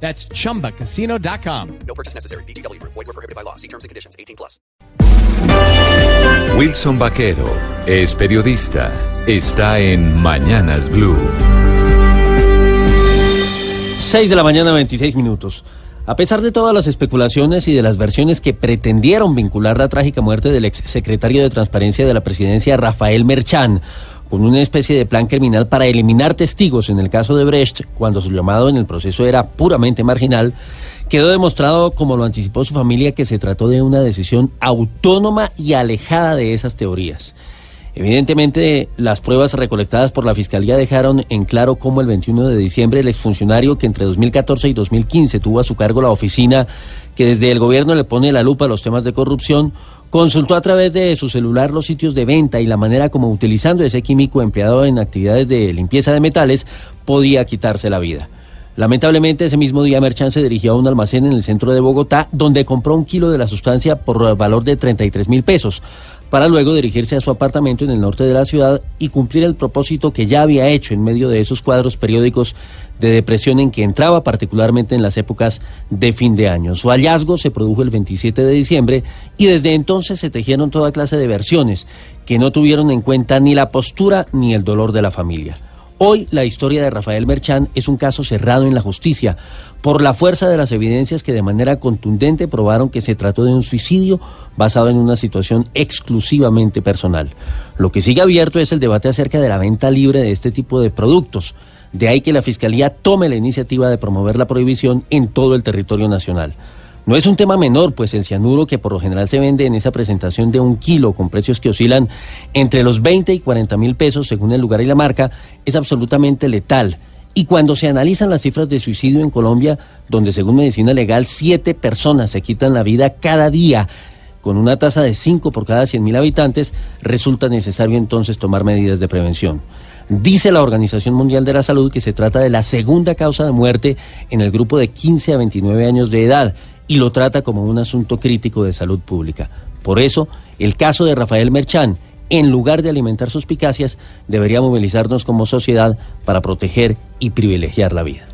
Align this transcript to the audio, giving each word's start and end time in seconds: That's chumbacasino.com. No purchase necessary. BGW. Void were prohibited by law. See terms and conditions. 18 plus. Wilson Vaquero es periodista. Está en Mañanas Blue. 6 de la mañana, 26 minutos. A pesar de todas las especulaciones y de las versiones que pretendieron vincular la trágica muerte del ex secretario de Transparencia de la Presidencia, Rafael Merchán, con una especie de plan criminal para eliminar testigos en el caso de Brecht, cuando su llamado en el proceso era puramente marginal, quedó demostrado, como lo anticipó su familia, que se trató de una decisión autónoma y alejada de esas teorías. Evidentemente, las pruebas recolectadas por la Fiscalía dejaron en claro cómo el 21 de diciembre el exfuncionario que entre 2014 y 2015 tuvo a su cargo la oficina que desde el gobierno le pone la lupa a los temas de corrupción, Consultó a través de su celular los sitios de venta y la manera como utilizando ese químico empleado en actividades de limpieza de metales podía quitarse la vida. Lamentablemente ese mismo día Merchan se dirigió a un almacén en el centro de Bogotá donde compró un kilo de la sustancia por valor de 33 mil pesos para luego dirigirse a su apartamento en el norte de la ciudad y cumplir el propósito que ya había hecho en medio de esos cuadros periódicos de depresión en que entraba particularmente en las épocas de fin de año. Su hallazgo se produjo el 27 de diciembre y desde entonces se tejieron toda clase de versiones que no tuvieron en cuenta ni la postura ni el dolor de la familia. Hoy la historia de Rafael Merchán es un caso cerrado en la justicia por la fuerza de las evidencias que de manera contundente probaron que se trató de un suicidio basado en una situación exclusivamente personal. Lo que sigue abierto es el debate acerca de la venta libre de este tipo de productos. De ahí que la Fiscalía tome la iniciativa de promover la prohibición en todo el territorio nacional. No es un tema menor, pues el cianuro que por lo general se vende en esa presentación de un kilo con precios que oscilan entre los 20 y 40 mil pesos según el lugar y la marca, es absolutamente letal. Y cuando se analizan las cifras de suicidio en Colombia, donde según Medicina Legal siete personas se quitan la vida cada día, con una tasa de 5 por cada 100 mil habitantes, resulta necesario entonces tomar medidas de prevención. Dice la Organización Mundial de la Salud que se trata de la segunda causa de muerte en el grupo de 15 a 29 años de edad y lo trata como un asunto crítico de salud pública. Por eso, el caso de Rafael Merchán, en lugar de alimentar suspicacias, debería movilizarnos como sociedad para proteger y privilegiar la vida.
That's 0.00 0.28
chumbacasino.com. 0.28 1.78
No 1.86 1.94
purchase 1.94 2.14
necessary. 2.14 2.44
BGW. 2.44 2.80
Void 2.82 2.94
were 2.94 3.12
prohibited 3.12 3.34
by 3.34 3.42
law. 3.42 3.56
See 3.56 3.68
terms 3.68 3.82
and 3.82 3.88
conditions. 3.88 4.14
18 4.18 4.36
plus. 4.36 4.60
Wilson 6.56 6.98
Vaquero 6.98 7.50
es 7.86 8.14
periodista. 8.14 8.90
Está 9.26 9.78
en 9.78 10.16
Mañanas 10.16 10.88
Blue. 10.88 11.16
6 13.98 14.30
de 14.30 14.36
la 14.36 14.42
mañana, 14.42 14.72
26 14.72 15.16
minutos. 15.16 15.64
A 16.06 16.14
pesar 16.14 16.40
de 16.40 16.52
todas 16.52 16.72
las 16.72 16.86
especulaciones 16.86 17.66
y 17.66 17.74
de 17.74 17.82
las 17.82 17.98
versiones 17.98 18.40
que 18.40 18.54
pretendieron 18.54 19.34
vincular 19.34 19.76
la 19.76 19.88
trágica 19.88 20.20
muerte 20.20 20.52
del 20.52 20.64
ex 20.64 20.78
secretario 20.84 21.42
de 21.42 21.50
Transparencia 21.50 22.06
de 22.06 22.14
la 22.14 22.22
Presidencia, 22.22 22.76
Rafael 22.76 23.24
Merchán, 23.24 23.82
con 24.30 24.44
una 24.44 24.60
especie 24.60 24.96
de 24.96 25.06
plan 25.06 25.26
criminal 25.26 25.68
para 25.68 25.86
eliminar 25.86 26.34
testigos 26.34 26.90
en 26.90 26.98
el 26.98 27.10
caso 27.10 27.36
de 27.36 27.44
Brecht, 27.44 27.82
cuando 27.96 28.20
su 28.20 28.30
llamado 28.30 28.68
en 28.68 28.76
el 28.76 28.86
proceso 28.86 29.24
era 29.24 29.46
puramente 29.46 30.04
marginal, 30.04 30.52
quedó 31.08 31.28
demostrado, 31.28 31.92
como 31.92 32.16
lo 32.16 32.24
anticipó 32.24 32.64
su 32.64 32.74
familia, 32.74 33.12
que 33.12 33.24
se 33.24 33.38
trató 33.38 33.68
de 33.68 33.82
una 33.82 34.00
decisión 34.00 34.50
autónoma 34.60 35.52
y 35.56 35.74
alejada 35.74 36.34
de 36.34 36.54
esas 36.54 36.76
teorías. 36.76 37.34
Evidentemente, 37.98 38.90
las 38.98 39.22
pruebas 39.22 39.54
recolectadas 39.54 40.12
por 40.12 40.26
la 40.26 40.34
Fiscalía 40.34 40.76
dejaron 40.76 41.24
en 41.30 41.46
claro 41.46 41.76
cómo 41.76 42.02
el 42.02 42.06
21 42.06 42.48
de 42.48 42.56
diciembre 42.58 43.00
el 43.00 43.08
exfuncionario 43.08 43.78
que 43.78 43.86
entre 43.86 44.04
2014 44.04 44.68
y 44.68 44.74
2015 44.74 45.40
tuvo 45.40 45.60
a 45.60 45.64
su 45.64 45.76
cargo 45.76 46.02
la 46.02 46.10
oficina 46.10 46.66
que 47.14 47.24
desde 47.24 47.50
el 47.50 47.58
gobierno 47.58 47.94
le 47.94 48.04
pone 48.04 48.32
la 48.32 48.42
lupa 48.42 48.66
a 48.66 48.68
los 48.68 48.82
temas 48.82 49.02
de 49.02 49.14
corrupción, 49.14 49.72
Consultó 50.10 50.54
a 50.54 50.60
través 50.60 50.92
de 50.92 51.14
su 51.16 51.28
celular 51.28 51.70
los 51.70 51.86
sitios 51.86 52.14
de 52.14 52.24
venta 52.24 52.60
y 52.60 52.66
la 52.66 52.76
manera 52.76 53.08
como 53.08 53.30
utilizando 53.30 53.84
ese 53.84 54.02
químico 54.02 54.40
empleado 54.40 54.84
en 54.84 54.98
actividades 54.98 55.48
de 55.48 55.72
limpieza 55.72 56.12
de 56.12 56.20
metales 56.20 56.66
podía 57.04 57.44
quitarse 57.44 57.90
la 57.90 57.98
vida. 57.98 58.28
Lamentablemente 58.76 59.46
ese 59.46 59.56
mismo 59.56 59.82
día 59.82 60.00
Merchan 60.02 60.30
se 60.30 60.42
dirigió 60.42 60.72
a 60.72 60.76
un 60.76 60.86
almacén 60.86 61.24
en 61.24 61.32
el 61.32 61.42
centro 61.42 61.72
de 61.72 61.80
Bogotá 61.80 62.28
donde 62.30 62.66
compró 62.66 62.94
un 62.94 63.06
kilo 63.06 63.30
de 63.30 63.38
la 63.38 63.46
sustancia 63.46 63.96
por 63.96 64.36
valor 64.36 64.64
de 64.64 64.76
33 64.76 65.28
mil 65.28 65.42
pesos 65.42 65.82
para 66.30 66.48
luego 66.48 66.74
dirigirse 66.74 67.16
a 67.16 67.20
su 67.20 67.30
apartamento 67.30 67.84
en 67.84 67.90
el 67.90 68.00
norte 68.00 68.24
de 68.24 68.34
la 68.34 68.44
ciudad 68.44 68.82
y 68.98 69.08
cumplir 69.08 69.44
el 69.44 69.54
propósito 69.54 70.12
que 70.12 70.26
ya 70.26 70.42
había 70.42 70.68
hecho 70.68 70.94
en 70.94 71.04
medio 71.04 71.28
de 71.28 71.40
esos 71.40 71.62
cuadros 71.62 71.96
periódicos 71.96 72.54
de 72.98 73.10
depresión 73.10 73.60
en 73.60 73.70
que 73.70 73.82
entraba 73.82 74.22
particularmente 74.22 74.94
en 74.94 75.02
las 75.02 75.16
épocas 75.16 75.60
de 75.90 76.12
fin 76.12 76.34
de 76.34 76.48
año. 76.48 76.74
Su 76.74 76.88
hallazgo 76.88 77.36
se 77.36 77.50
produjo 77.50 77.82
el 77.82 77.90
27 77.90 78.42
de 78.42 78.52
diciembre 78.52 79.04
y 79.36 79.46
desde 79.46 79.74
entonces 79.74 80.18
se 80.18 80.30
tejieron 80.30 80.70
toda 80.70 80.92
clase 80.92 81.16
de 81.16 81.26
versiones 81.26 81.86
que 82.24 82.38
no 82.38 82.50
tuvieron 82.50 82.90
en 82.90 83.02
cuenta 83.02 83.38
ni 83.38 83.54
la 83.54 83.68
postura 83.68 84.26
ni 84.32 84.54
el 84.54 84.64
dolor 84.64 84.92
de 84.92 85.02
la 85.02 85.10
familia. 85.10 85.56
Hoy 85.98 86.28
la 86.30 86.44
historia 86.44 86.82
de 86.82 86.90
Rafael 86.90 87.26
Merchán 87.26 87.70
es 87.74 87.88
un 87.88 87.96
caso 87.96 88.22
cerrado 88.22 88.66
en 88.66 88.74
la 88.74 88.82
justicia 88.82 89.38
por 89.80 90.02
la 90.02 90.12
fuerza 90.12 90.46
de 90.46 90.58
las 90.58 90.70
evidencias 90.70 91.22
que 91.22 91.32
de 91.32 91.40
manera 91.40 91.80
contundente 91.80 92.48
probaron 92.48 92.90
que 92.90 93.00
se 93.00 93.14
trató 93.14 93.44
de 93.44 93.54
un 93.54 93.62
suicidio 93.62 94.20
basado 94.58 94.90
en 94.90 94.98
una 94.98 95.16
situación 95.16 95.64
exclusivamente 95.72 96.82
personal. 96.82 97.30
Lo 97.78 97.90
que 97.90 98.02
sigue 98.02 98.20
abierto 98.20 98.60
es 98.60 98.72
el 98.72 98.80
debate 98.80 99.08
acerca 99.08 99.40
de 99.40 99.48
la 99.48 99.56
venta 99.56 99.90
libre 99.90 100.20
de 100.20 100.32
este 100.32 100.50
tipo 100.50 100.82
de 100.82 100.90
productos. 100.90 101.54
De 101.94 102.08
ahí 102.08 102.20
que 102.20 102.34
la 102.34 102.42
Fiscalía 102.42 102.90
tome 102.90 103.30
la 103.30 103.36
iniciativa 103.36 103.88
de 103.88 103.96
promover 103.96 104.36
la 104.36 104.46
prohibición 104.46 105.02
en 105.08 105.28
todo 105.28 105.54
el 105.54 105.62
territorio 105.62 106.08
nacional. 106.08 106.52
No 107.06 107.14
es 107.14 107.24
un 107.26 107.36
tema 107.36 107.56
menor, 107.56 107.92
pues 107.92 108.14
el 108.14 108.24
cianuro 108.24 108.66
que 108.66 108.78
por 108.78 108.90
lo 108.90 108.98
general 108.98 109.28
se 109.28 109.38
vende 109.38 109.64
en 109.64 109.76
esa 109.76 109.92
presentación 109.92 110.50
de 110.50 110.58
un 110.58 110.76
kilo 110.76 111.12
con 111.12 111.28
precios 111.28 111.60
que 111.60 111.68
oscilan 111.68 112.08
entre 112.52 112.82
los 112.82 113.00
20 113.00 113.32
y 113.32 113.38
40 113.38 113.76
mil 113.76 113.94
pesos 113.94 114.26
según 114.26 114.50
el 114.50 114.60
lugar 114.60 114.80
y 114.80 114.86
la 114.86 114.96
marca, 114.96 115.30
es 115.64 115.76
absolutamente 115.76 116.48
letal. 116.48 116.98
Y 117.32 117.44
cuando 117.44 117.76
se 117.76 117.86
analizan 117.86 118.28
las 118.28 118.42
cifras 118.42 118.68
de 118.68 118.80
suicidio 118.80 119.20
en 119.20 119.30
Colombia, 119.30 119.78
donde 120.08 120.32
según 120.32 120.56
Medicina 120.56 120.92
Legal 120.92 121.26
siete 121.26 121.74
personas 121.74 122.32
se 122.32 122.40
quitan 122.40 122.74
la 122.74 122.82
vida 122.82 123.10
cada 123.10 123.50
día, 123.50 123.86
con 124.40 124.56
una 124.56 124.76
tasa 124.76 125.02
de 125.02 125.14
5 125.14 125.52
por 125.52 125.64
cada 125.64 125.86
100 125.86 126.02
mil 126.02 126.16
habitantes, 126.16 126.74
resulta 127.02 127.48
necesario 127.48 127.98
entonces 127.98 128.38
tomar 128.38 128.64
medidas 128.64 128.98
de 128.98 129.06
prevención. 129.06 129.60
Dice 130.08 130.50
la 130.50 130.62
Organización 130.62 131.14
Mundial 131.14 131.44
de 131.44 131.52
la 131.52 131.62
Salud 131.62 131.92
que 131.92 132.00
se 132.00 132.12
trata 132.12 132.40
de 132.40 132.50
la 132.50 132.62
segunda 132.64 133.14
causa 133.14 133.44
de 133.44 133.52
muerte 133.52 133.96
en 134.30 134.40
el 134.40 134.50
grupo 134.50 134.78
de 134.78 134.88
15 134.88 135.34
a 135.34 135.36
29 135.36 135.86
años 135.86 136.10
de 136.10 136.24
edad 136.24 136.54
y 136.88 136.96
lo 136.96 137.12
trata 137.12 137.42
como 137.42 137.64
un 137.64 137.78
asunto 137.78 138.18
crítico 138.18 138.64
de 138.64 138.72
salud 138.72 139.00
pública. 139.00 139.50
Por 139.82 139.98
eso, 139.98 140.28
el 140.58 140.76
caso 140.76 141.04
de 141.04 141.14
Rafael 141.14 141.50
Merchán, 141.50 141.98
en 142.28 142.50
lugar 142.50 142.82
de 142.82 142.90
alimentar 142.90 143.30
suspicacias, 143.30 143.98
debería 144.26 144.60
movilizarnos 144.60 145.24
como 145.24 145.46
sociedad 145.46 145.98
para 146.24 146.40
proteger 146.40 146.96
y 147.18 147.30
privilegiar 147.30 147.92
la 147.92 148.02
vida. 148.02 148.26